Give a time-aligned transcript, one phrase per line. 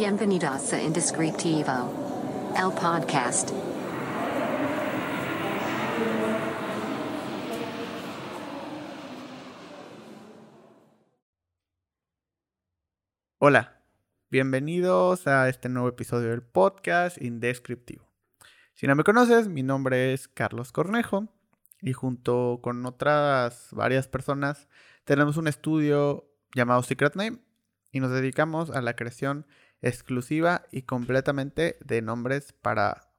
[0.00, 3.50] Bienvenidos a Indescriptivo, el podcast.
[13.36, 13.82] Hola,
[14.30, 18.10] bienvenidos a este nuevo episodio del podcast Indescriptivo.
[18.72, 21.28] Si no me conoces, mi nombre es Carlos Cornejo
[21.82, 24.66] y junto con otras varias personas
[25.04, 27.40] tenemos un estudio llamado Secret Name
[27.92, 29.46] y nos dedicamos a la creación
[29.82, 33.12] exclusiva y completamente de nombres para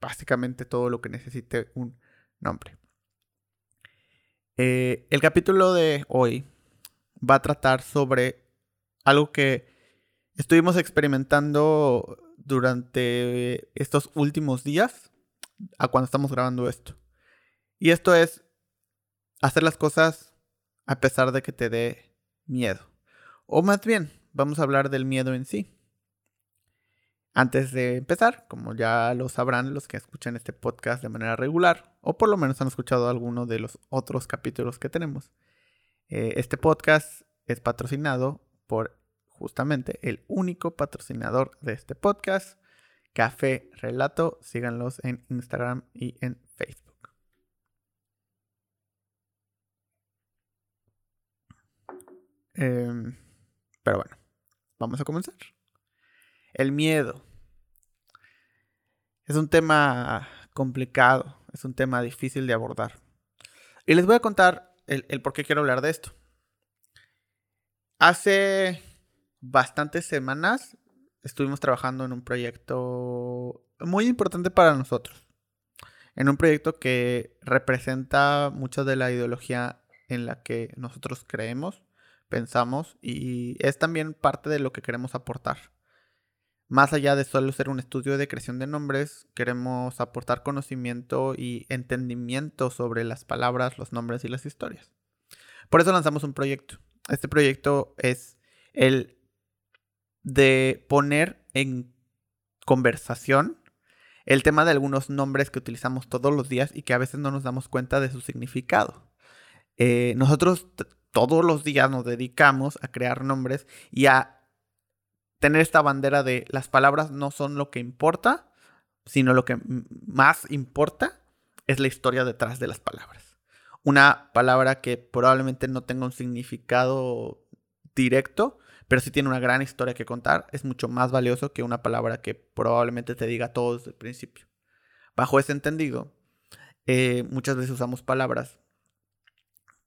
[0.00, 1.98] básicamente todo lo que necesite un
[2.40, 2.78] nombre.
[4.56, 6.46] Eh, el capítulo de hoy
[7.18, 8.42] va a tratar sobre
[9.04, 9.74] algo que
[10.34, 15.10] estuvimos experimentando durante estos últimos días
[15.78, 16.96] a cuando estamos grabando esto.
[17.78, 18.44] Y esto es
[19.40, 20.34] hacer las cosas
[20.86, 22.80] a pesar de que te dé miedo.
[23.46, 25.75] O más bien, vamos a hablar del miedo en sí.
[27.38, 31.94] Antes de empezar, como ya lo sabrán los que escuchan este podcast de manera regular,
[32.00, 35.30] o por lo menos han escuchado alguno de los otros capítulos que tenemos,
[36.08, 42.58] eh, este podcast es patrocinado por justamente el único patrocinador de este podcast,
[43.12, 44.38] Café Relato.
[44.40, 47.10] Síganlos en Instagram y en Facebook.
[52.54, 53.14] Em,
[53.82, 54.16] pero bueno,
[54.78, 55.55] vamos a comenzar.
[56.56, 57.22] El miedo.
[59.26, 62.98] Es un tema complicado, es un tema difícil de abordar.
[63.84, 66.14] Y les voy a contar el, por qué quiero hablar de esto.
[67.98, 68.82] Hace
[69.40, 70.78] bastantes semanas
[71.22, 75.26] estuvimos trabajando en un proyecto muy importante para nosotros.
[76.14, 81.82] En un proyecto que representa mucho de la ideología en la que nosotros creemos,
[82.30, 85.75] pensamos y es también parte de lo que queremos aportar.
[86.68, 91.66] Más allá de solo ser un estudio de creación de nombres, queremos aportar conocimiento y
[91.68, 94.90] entendimiento sobre las palabras, los nombres y las historias.
[95.70, 96.78] Por eso lanzamos un proyecto.
[97.08, 98.36] Este proyecto es
[98.72, 99.16] el
[100.22, 101.94] de poner en
[102.64, 103.60] conversación
[104.24, 107.30] el tema de algunos nombres que utilizamos todos los días y que a veces no
[107.30, 109.12] nos damos cuenta de su significado.
[109.76, 110.66] Eh, nosotros
[111.12, 114.35] todos los días nos dedicamos a crear nombres y a
[115.38, 118.50] tener esta bandera de las palabras no son lo que importa,
[119.04, 119.58] sino lo que
[120.06, 121.20] más importa
[121.66, 123.36] es la historia detrás de las palabras.
[123.82, 127.44] Una palabra que probablemente no tenga un significado
[127.94, 128.58] directo,
[128.88, 132.20] pero sí tiene una gran historia que contar, es mucho más valioso que una palabra
[132.20, 134.46] que probablemente te diga todo desde el principio.
[135.16, 136.12] Bajo ese entendido,
[136.86, 138.58] eh, muchas veces usamos palabras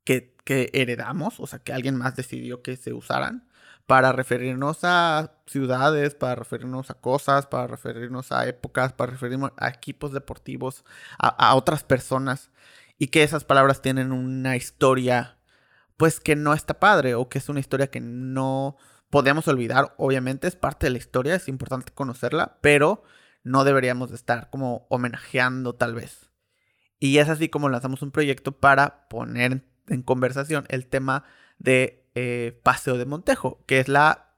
[0.03, 3.48] que, que heredamos, o sea, que alguien más decidió que se usaran,
[3.89, 9.67] para referirnos a ciudades, para referirnos a cosas, para referirnos a épocas, para referirnos a
[9.67, 10.85] equipos deportivos,
[11.17, 12.51] a, otras personas,
[12.99, 15.39] y que esas palabras tienen una historia,
[15.97, 18.77] pues que no está padre, o que es una historia que no
[19.09, 23.01] podemos olvidar, obviamente es parte de la historia, es importante conocerla, pero
[23.43, 26.29] no deberíamos de estar como homenajeando tal vez.
[26.99, 31.23] Y es así como lanzamos un proyecto para poner en conversación el tema
[31.57, 34.29] de eh, Paseo de Montejo, que es la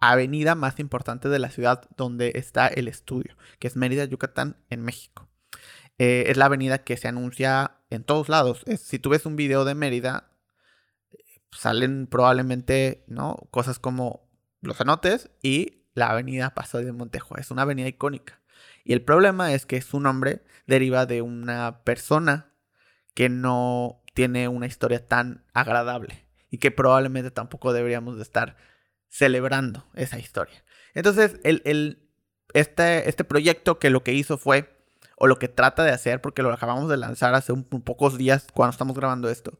[0.00, 4.82] avenida más importante de la ciudad donde está el estudio, que es Mérida, Yucatán, en
[4.82, 5.28] México.
[5.98, 8.64] Eh, es la avenida que se anuncia en todos lados.
[8.78, 10.30] si tú ves un video de Mérida,
[11.52, 13.36] salen probablemente ¿no?
[13.50, 14.28] cosas como
[14.60, 17.36] los anotes y la avenida Paseo de Montejo.
[17.36, 18.40] Es una avenida icónica.
[18.84, 22.52] Y el problema es que su nombre deriva de una persona
[23.14, 26.23] que no tiene una historia tan agradable
[26.54, 28.56] y que probablemente tampoco deberíamos de estar
[29.08, 30.62] celebrando esa historia.
[30.94, 32.08] Entonces, el,
[32.52, 34.72] este, este proyecto que lo que hizo fue,
[35.16, 38.46] o lo que trata de hacer, porque lo acabamos de lanzar hace un, pocos días
[38.54, 39.58] cuando estamos grabando esto,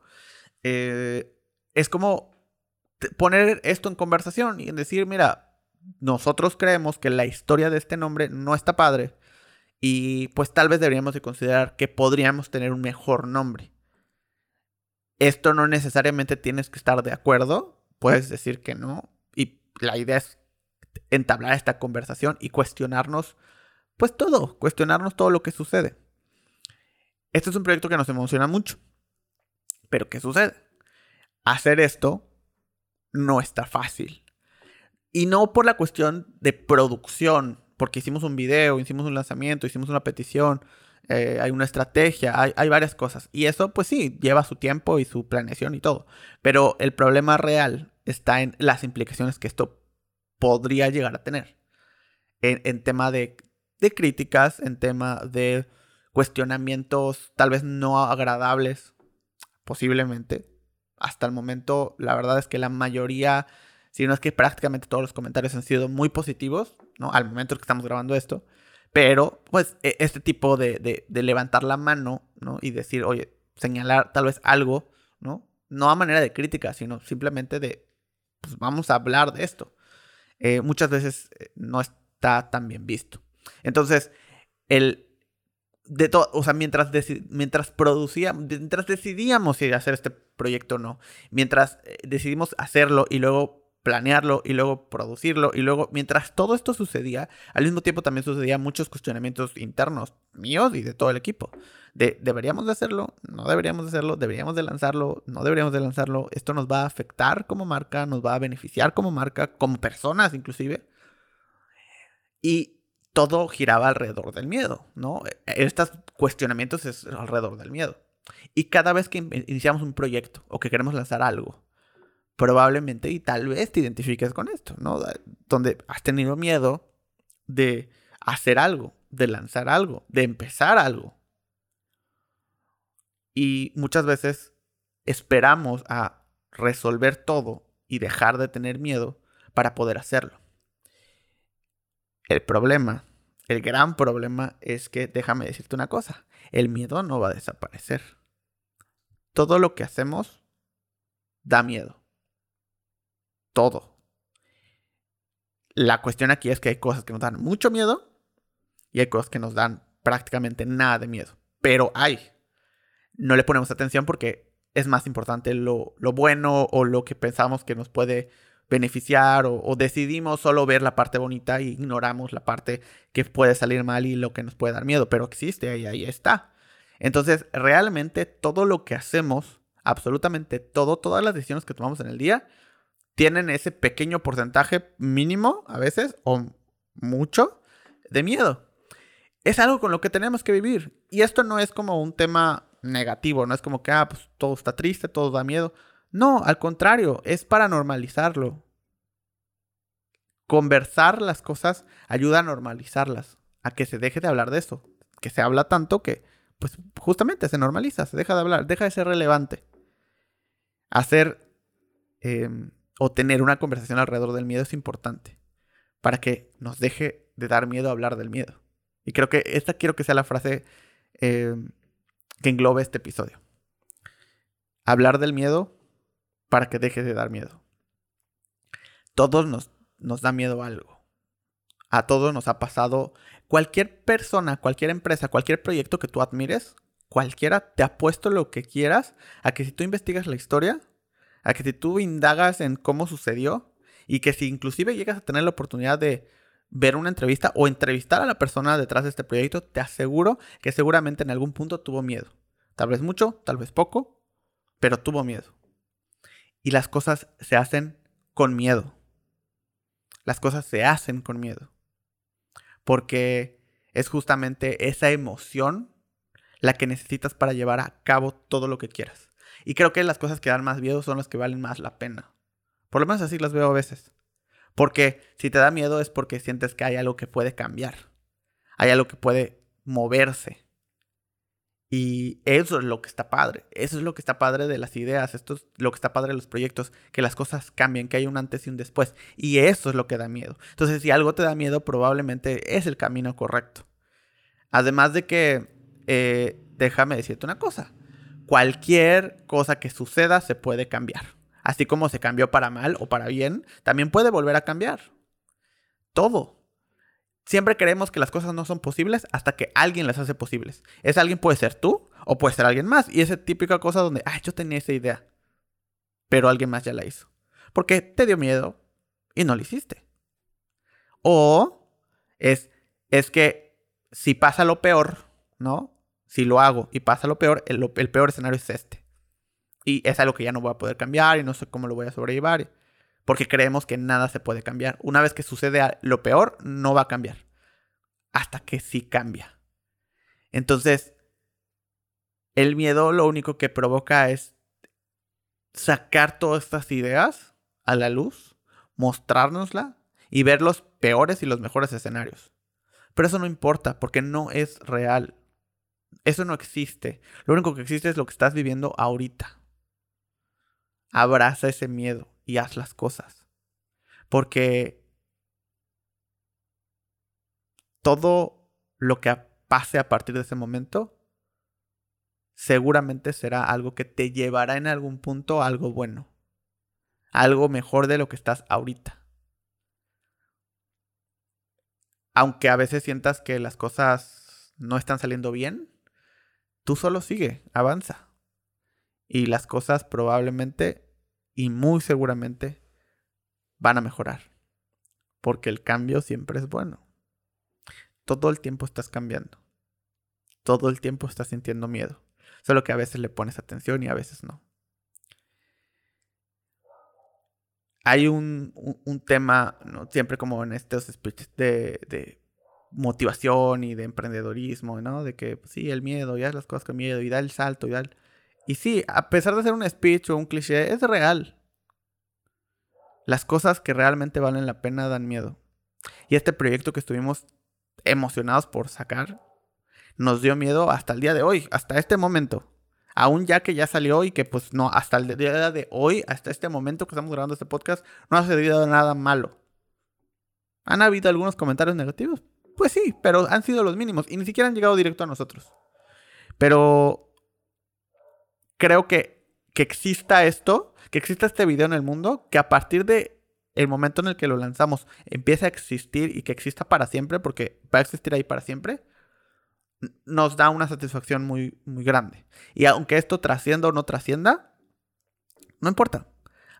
[0.62, 1.37] eh,
[1.75, 2.32] es como
[3.17, 5.58] poner esto en conversación y decir, mira,
[5.99, 9.17] nosotros creemos que la historia de este nombre no está padre
[9.81, 13.74] y pues tal vez deberíamos de considerar que podríamos tener un mejor nombre.
[15.25, 19.09] Esto no necesariamente tienes que estar de acuerdo, puedes decir que no.
[19.35, 20.38] Y la idea es
[21.09, 23.35] entablar esta conversación y cuestionarnos,
[23.97, 25.97] pues todo, cuestionarnos todo lo que sucede.
[27.32, 28.76] Este es un proyecto que nos emociona mucho.
[29.88, 30.56] Pero ¿qué sucede?
[31.43, 32.31] Hacer esto
[33.11, 34.26] no está fácil.
[35.11, 39.88] Y no por la cuestión de producción, porque hicimos un video, hicimos un lanzamiento, hicimos
[39.88, 40.62] una petición,
[41.09, 43.29] eh, hay una estrategia, hay, varias cosas.
[43.33, 46.06] Y eso, pues sí, lleva su tiempo y su planeación y todo.
[46.43, 49.83] Pero el problema real está en las implicaciones que esto
[50.39, 51.56] podría llegar a tener.
[52.41, 53.37] en, tema de,
[53.95, 55.67] críticas, en tema de
[56.12, 58.95] cuestionamientos tal vez no agradables,
[59.65, 60.50] posiblemente.
[60.99, 63.47] Hasta el momento, la verdad es que la mayoría,
[63.91, 67.12] si no es que prácticamente todos los comentarios han sido muy positivos, ¿no?
[67.12, 68.47] Al momento en que estamos grabando esto.
[68.94, 72.58] Pero, pues, e, este tipo de, de, levantar la mano, ¿no?
[72.62, 74.88] Y decir, oye, señalar tal vez algo,
[75.19, 75.44] ¿no?
[75.69, 77.88] No a manera de crítica, sino simplemente de,
[78.41, 79.75] pues vamos a hablar de esto.
[80.38, 83.20] Eh, muchas veces eh, no está tan bien visto.
[83.64, 84.12] Entonces,
[84.69, 85.08] el,
[85.87, 86.93] de todo, o sea, mientras,
[87.31, 87.75] mientras
[88.37, 91.00] mientras decidíamos si hacer este proyecto o no,
[91.32, 96.73] mientras eh, decidimos hacerlo y luego planearlo y luego producirlo y luego mientras todo esto
[96.75, 101.51] sucedía, al mismo tiempo también sucedían muchos cuestionamientos internos míos y de todo el equipo.
[101.93, 106.29] De deberíamos de hacerlo, no deberíamos de hacerlo, deberíamos de lanzarlo, no deberíamos de lanzarlo,
[106.33, 110.33] esto nos va a afectar como marca, nos va a beneficiar como marca, como personas
[110.33, 110.89] inclusive.
[112.41, 112.81] Y
[113.13, 115.23] todo giraba alrededor del miedo, ¿no?
[115.47, 117.99] Estos cuestionamientos es alrededor del miedo.
[118.55, 121.63] Y cada vez que iniciamos un proyecto o que queremos lanzar algo,
[122.37, 125.01] probablemente y tal vez te identifiques con esto, ¿no?
[125.49, 126.91] Donde has tenido miedo
[127.47, 127.91] de
[128.21, 131.17] hacer algo, de lanzar algo, de empezar algo.
[133.35, 134.53] Y muchas veces
[135.05, 139.21] esperamos a resolver todo y dejar de tener miedo
[139.53, 140.41] para poder hacerlo.
[142.29, 143.05] El problema,
[143.49, 148.03] el gran problema es que, déjame decirte una cosa, el miedo no va a desaparecer.
[149.33, 150.43] Todo lo que hacemos
[151.43, 152.04] da miedo
[153.55, 153.97] todo.
[155.71, 158.12] La cuestión aquí es que hay cosas que nos dan mucho miedo
[158.93, 161.33] y hay cosas que nos dan prácticamente nada de miedo.
[161.62, 162.21] Pero hay.
[163.15, 167.75] No le ponemos atención porque es más importante lo, bueno o lo que pensamos que
[167.75, 168.29] nos puede
[168.69, 172.81] beneficiar o, decidimos solo ver la parte bonita e ignoramos la parte
[173.12, 176.05] que puede salir mal y lo que nos puede dar miedo, pero existe y ahí
[176.05, 176.53] está.
[176.99, 182.19] Entonces, realmente todo lo que hacemos, absolutamente todo, todas las decisiones que tomamos en el
[182.19, 182.47] día,
[183.14, 186.46] tienen ese pequeño porcentaje mínimo a veces o
[186.94, 187.61] mucho
[188.11, 188.69] de miedo.
[189.44, 191.05] Es algo con lo que tenemos que vivir.
[191.11, 194.55] Y esto no es como un tema negativo, no es como que, ah, pues todo
[194.55, 195.75] está triste, todo da miedo.
[196.11, 198.64] No, al contrario, es para normalizarlo.
[200.46, 204.82] Conversar las cosas ayuda a normalizarlas, a que se deje de hablar de eso,
[205.20, 206.25] que se habla tanto que,
[206.58, 209.64] pues justamente se normaliza, se deja de hablar, deja de ser relevante.
[210.90, 211.52] Hacer
[212.20, 215.38] em, o tener una conversación alrededor del miedo es importante
[216.00, 218.61] para que nos deje de dar miedo hablar del miedo.
[219.05, 220.64] Y creo que esta quiero que sea la frase
[221.20, 221.55] eh,
[222.43, 223.41] que englobe este episodio.
[224.85, 225.76] Hablar del miedo
[226.49, 227.62] para que deje de dar miedo.
[229.14, 231.05] Todos nos, nos da miedo algo.
[231.90, 233.14] A todos nos ha pasado.
[233.49, 236.75] Cualquier persona, cualquier empresa, cualquier proyecto que tú admires,
[237.08, 240.81] cualquiera te ha puesto lo que quieras a que si tú investigas la historia,
[241.44, 243.73] a que si tú indagas en cómo sucedió
[244.06, 246.29] y que si inclusive llegas a tener la oportunidad de
[246.70, 250.73] ver una entrevista o entrevistar a la persona detrás de este proyecto, te aseguro que
[250.73, 252.32] seguramente en algún punto tuvo miedo.
[252.75, 254.20] Tal vez mucho, tal vez poco,
[254.81, 255.55] pero tuvo miedo.
[256.62, 257.99] Y las cosas se hacen
[258.33, 258.95] con miedo.
[260.25, 261.71] Las cosas se hacen con miedo.
[262.83, 263.61] Porque
[263.92, 265.95] es justamente esa emoción
[266.61, 269.28] la que necesitas para llevar a cabo todo lo que quieras.
[269.64, 271.99] Y creo que las cosas que dan más miedo son las que valen más la
[271.99, 272.30] pena.
[272.90, 274.12] Por lo menos así las veo a veces.
[274.75, 277.94] Porque si te da miedo es porque sientes que hay algo que puede cambiar.
[278.76, 280.64] Hay algo que puede moverse.
[281.88, 283.64] Y eso es lo que está padre.
[283.71, 285.35] Eso es lo que está padre de las ideas.
[285.35, 286.92] Esto es lo que está padre de los proyectos.
[287.12, 289.14] Que las cosas cambien, que hay un antes y un después.
[289.37, 290.59] Y eso es lo que da miedo.
[290.71, 293.87] Entonces, si algo te da miedo, probablemente es el camino correcto.
[294.71, 295.68] Además de que,
[296.09, 297.92] eh, déjame decirte una cosa
[298.47, 301.35] cualquier cosa que suceda se puede cambiar.
[301.63, 305.13] Así como se cambió para mal o para bien, también puede volver a cambiar.
[306.13, 306.63] Todo.
[307.47, 310.83] Siempre creemos que las cosas no son posibles hasta que alguien las hace posibles.
[311.03, 313.09] Ese alguien puede ser tú o puede ser alguien más.
[313.09, 315.27] Y esa típica cosa donde, ah, yo tenía esa idea.
[316.29, 317.29] Pero alguien más ya la hizo.
[317.73, 318.81] Porque te dio miedo
[319.35, 320.05] y no lo hiciste.
[321.23, 321.91] O
[322.39, 322.71] es,
[323.09, 323.79] es que
[324.13, 325.25] si pasa lo peor,
[325.59, 325.94] ¿no?
[326.35, 329.05] Si lo hago y pasa lo peor, el, peor escenario es este.
[329.85, 331.95] Y es algo que ya no voy a poder cambiar y no sé cómo lo
[331.95, 332.73] voy a sobrellevar.
[333.25, 334.99] Porque creemos que nada se puede cambiar.
[335.00, 337.47] Una vez que sucede lo peor, no va a cambiar.
[338.33, 339.61] Hasta que sí cambia.
[340.50, 341.14] Entonces,
[342.57, 344.57] el miedo lo único que provoca es
[345.73, 348.57] sacar todas estas ideas a la luz,
[348.97, 349.99] mostrárnosla
[350.31, 352.53] y ver los peores y los mejores escenarios.
[353.14, 355.37] Pero eso no importa porque no es real.
[356.25, 357.21] Eso no existe.
[357.45, 359.61] Lo único que existe es lo que estás viviendo ahorita.
[361.12, 363.47] Abraza ese miedo y haz las cosas.
[364.28, 365.07] Porque
[368.02, 369.37] todo lo que
[369.69, 371.19] pase a partir de ese momento
[372.54, 376.28] seguramente será algo que te llevará en algún punto a algo bueno.
[377.33, 379.21] Algo mejor de lo que estás ahorita.
[382.33, 385.94] Aunque a veces sientas que las cosas no están saliendo bien,
[386.85, 388.29] tú solo sigue, avanza.
[389.26, 391.11] Y las cosas probablemente
[391.55, 392.83] y muy seguramente
[393.79, 394.53] van a mejorar.
[395.41, 397.07] Porque el cambio siempre es bueno.
[398.25, 399.59] Todo el tiempo estás cambiando.
[400.62, 402.23] Todo el tiempo estás sintiendo miedo.
[402.62, 404.62] Solo que a veces le pones atención y a veces no.
[408.07, 408.73] Hay un,
[409.26, 410.07] tema, ¿no?
[410.11, 412.44] siempre como en estos speeches de,
[412.95, 415.25] motivación y de emprendedorismo, ¿no?
[415.25, 417.87] De que pues, sí, el miedo, y las cosas con miedo, y da el salto,
[417.87, 418.03] y da
[418.67, 421.61] Y sí, a pesar de ser un speech o un cliché, es real.
[423.27, 425.59] Las cosas que realmente valen la pena dan miedo.
[426.29, 427.47] Y este proyecto que estuvimos
[428.05, 429.41] emocionados por sacar,
[430.17, 432.71] nos dio miedo hasta el día de hoy, hasta este momento.
[433.17, 436.51] Aún ya que ya salió y que pues no, hasta el día de hoy, hasta
[436.51, 439.59] este momento que estamos grabando este podcast, no ha sucedido nada malo.
[440.85, 442.43] ¿Han habido algunos comentarios negativos?
[442.76, 445.73] Pues sí, pero han sido los mínimos y ni siquiera han llegado directo a nosotros.
[446.59, 447.33] Pero
[448.76, 453.04] creo que, que exista esto, que exista este video en el mundo, que a partir
[453.04, 453.40] de
[453.75, 457.40] el momento en el que lo lanzamos empiece a existir y que exista para siempre,
[457.40, 459.02] porque va a existir ahí para siempre,
[460.25, 462.47] nos da una satisfacción muy, muy grande.
[462.75, 464.76] Y aunque esto trascienda o no trascienda,
[465.81, 466.28] no importa.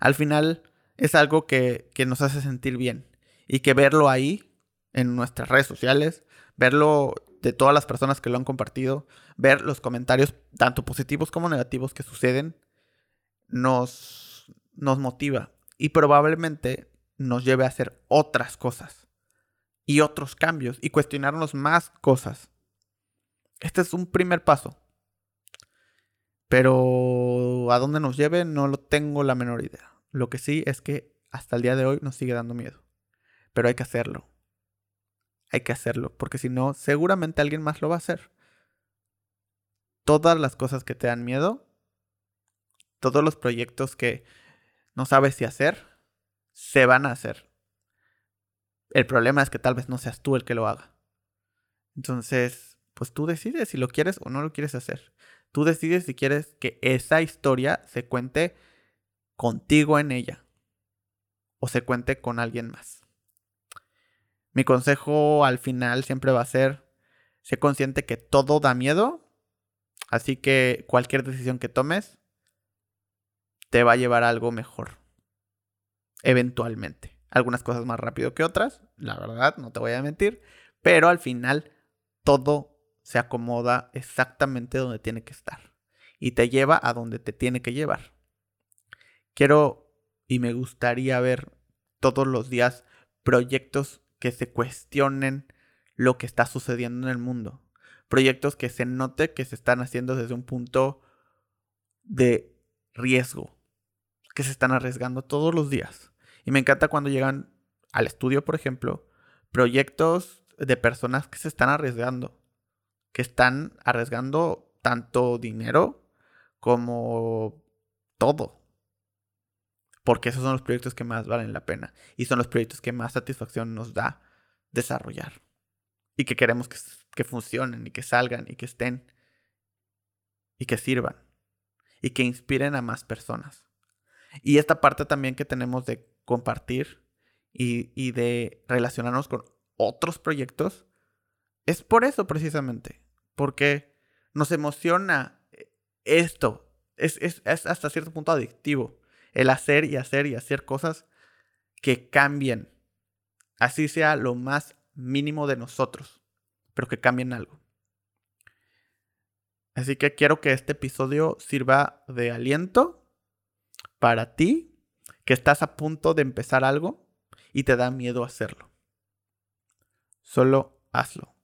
[0.00, 0.62] Al final
[0.96, 3.06] es algo que, que nos hace sentir bien.
[3.46, 4.53] Y que verlo ahí,
[4.94, 6.24] en nuestras redes sociales,
[6.56, 11.50] verlo de todas las personas que lo han compartido, ver los comentarios, tanto positivos como
[11.50, 12.56] negativos, que suceden,
[13.48, 15.52] nos, nos motiva.
[15.76, 19.06] Y probablemente nos lleve a hacer otras cosas.
[19.84, 20.78] Y otros cambios.
[20.80, 22.48] Y cuestionarnos más cosas.
[23.60, 24.78] Este es un primer paso.
[26.48, 29.92] Pero a dónde nos lleve no lo tengo la menor idea.
[30.12, 32.82] Lo que sí es que hasta el día de hoy nos sigue dando miedo.
[33.52, 34.33] Pero hay que hacerlo.
[35.54, 38.32] Hay que hacerlo, porque si no, seguramente alguien más lo va a hacer.
[40.04, 41.64] Todas las cosas que te dan miedo,
[42.99, 44.25] todos los proyectos que
[44.96, 46.00] no sabes si hacer,
[46.54, 47.49] se van a hacer.
[48.90, 50.96] El problema es que tal vez no seas tú el que lo haga.
[51.94, 55.14] Entonces, pues tú decides si lo quieres o no lo quieres hacer.
[55.52, 58.56] Tú decides si quieres que esa historia se cuente
[59.37, 60.44] contigo en ella
[61.61, 63.03] o se cuente con alguien más.
[64.54, 66.88] Mi consejo al final siempre va a ser,
[67.42, 69.28] sé consciente que todo da miedo,
[70.08, 72.18] así que cualquier decisión que tomes
[73.70, 74.99] te va a llevar a algo mejor,
[76.23, 77.18] eventualmente.
[77.30, 80.40] Algunas cosas más rápido que otras, la verdad, no te voy a mentir,
[80.82, 81.73] pero al final
[82.23, 85.75] todo se acomoda exactamente donde tiene que estar
[86.20, 88.14] y te lleva a donde te tiene que llevar.
[89.34, 89.92] Quiero
[90.28, 91.52] y me gustaría ver
[91.99, 92.84] todos los días
[93.25, 95.47] proyectos que se cuestionen
[95.97, 97.62] lo que está sucediendo en el mundo.
[98.09, 101.02] Proyectos que se note que se están haciendo desde un punto
[102.02, 102.54] de
[102.92, 103.56] riesgo,
[104.35, 106.12] que se están arriesgando todos los días.
[106.44, 107.50] Y me encanta cuando llegan
[107.92, 109.09] al estudio, por ejemplo,
[109.50, 112.40] proyectos de personas que se están arriesgando,
[113.12, 116.11] que están arriesgando tanto dinero
[116.61, 117.62] como
[118.18, 118.63] todo.
[120.04, 122.92] Porque esos son los proyectos que más valen la pena y son los proyectos que
[122.92, 124.20] más satisfacción nos da
[124.70, 125.42] desarrollar.
[126.16, 126.76] Y que queremos que,
[127.14, 129.11] que funcionen y que salgan y que estén
[130.58, 131.16] y que sirvan
[132.00, 133.66] y que inspiren a más personas.
[134.42, 137.02] Y esta parte también que tenemos de compartir
[137.52, 139.44] y, y, de relacionarnos con
[139.76, 140.87] otros proyectos
[141.66, 143.00] es por eso precisamente
[143.34, 143.96] porque
[144.32, 145.40] nos emociona
[146.04, 146.70] esto.
[146.96, 148.99] Es, hasta cierto punto adictivo.
[149.34, 151.06] El hacer y hacer y hacer cosas
[151.82, 152.72] que cambien.
[153.58, 156.22] Así sea lo más mínimo de nosotros,
[156.72, 157.60] pero que cambien algo.
[159.74, 163.06] Así que quiero que este episodio sirva de aliento
[163.98, 164.80] para ti
[165.24, 167.08] que estás a punto de empezar algo
[167.52, 168.70] y te da miedo hacerlo.
[170.22, 171.34] Solo hazlo.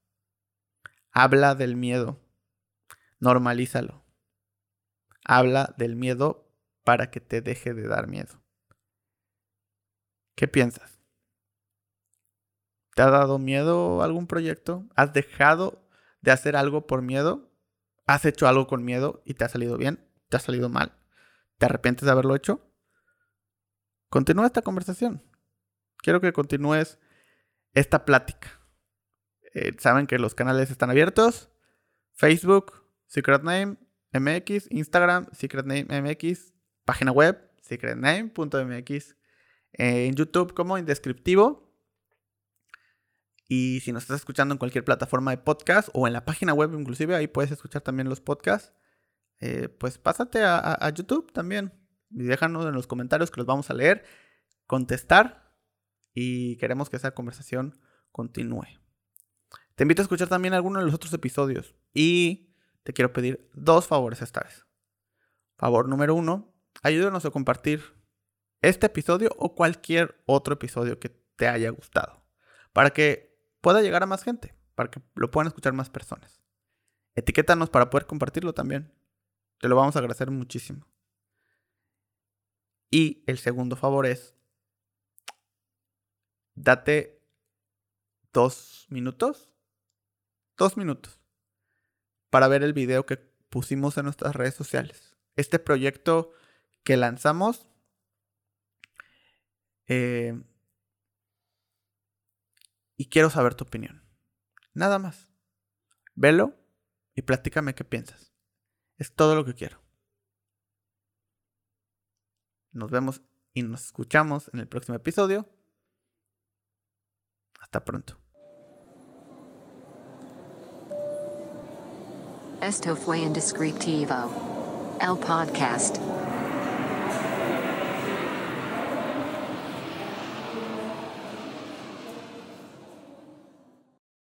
[1.11, 2.21] Habla del miedo.
[3.19, 4.05] Normalízalo.
[5.25, 6.50] Habla del miedo
[6.85, 8.43] para que te deje de dar miedo.
[10.35, 11.01] ¿Qué piensas?
[12.95, 14.89] ¿Te ha dado miedo algún proyecto?
[14.97, 15.89] ¿Has dejado
[16.21, 17.51] de hacer algo por miedo?
[18.07, 20.07] ¿Has hecho algo con miedo y te ha salido bien?
[20.29, 20.97] ¿Te ha salido mal?
[21.59, 22.67] ¿Te arrepientes de haberlo hecho?
[24.09, 25.23] Continúa esta conversación.
[25.99, 26.99] Quiero que continúes
[27.75, 28.61] esta plática.
[29.55, 31.51] Eh, saben que los canales están abiertos.
[32.15, 33.77] Facebook, Secret Name,
[34.13, 36.53] MX, Instagram, Secret Name MX,
[36.91, 39.17] página web, secretname.mx,
[39.75, 41.73] eh, en YouTube como Indescriptivo.
[43.47, 46.75] Y si nos estás escuchando en cualquier plataforma de podcast o en la página web
[46.75, 48.73] inclusive, ahí puedes escuchar también los podcasts.
[49.39, 51.73] Eh, pues pásate a, YouTube también.
[52.11, 54.05] Y déjanos en los comentarios que los vamos a leer,
[54.67, 55.55] contestar
[56.13, 57.79] y queremos que esa conversación
[58.11, 58.67] continúe.
[59.77, 63.87] Te invito a escuchar también algunos de los otros episodios y te quiero pedir dos
[63.87, 64.67] favores esta vez.
[65.57, 66.50] Favor número uno,
[66.83, 67.83] ayúdanos a compartir
[68.63, 72.25] este episodio o cualquier otro episodio que te haya gustado
[72.73, 76.43] para que pueda llegar a más gente, para que lo puedan escuchar más personas.
[77.15, 78.93] Etiquétanos para poder compartirlo también.
[79.59, 80.87] Te lo vamos a agradecer muchísimo.
[82.91, 84.35] Y el segundo favor es,
[86.55, 87.23] date
[88.33, 89.51] dos minutos,
[90.57, 91.21] dos minutos,
[92.31, 95.17] para ver el video que pusimos en nuestras redes sociales.
[95.37, 96.33] Este proyecto
[96.83, 97.67] que lanzamos
[99.87, 100.41] eh,
[102.97, 104.05] y quiero saber tu opinión.
[104.73, 105.29] Nada más.
[106.15, 106.55] Velo
[107.15, 108.33] y platícame qué piensas.
[108.99, 109.83] Es todo lo que quiero.
[112.73, 113.23] Nos vemos
[113.53, 115.49] y nos escuchamos en el próximo episodio.
[117.61, 118.19] Hasta pronto.
[122.63, 124.99] Esto fue Indescriptivo.
[125.01, 125.97] El podcast.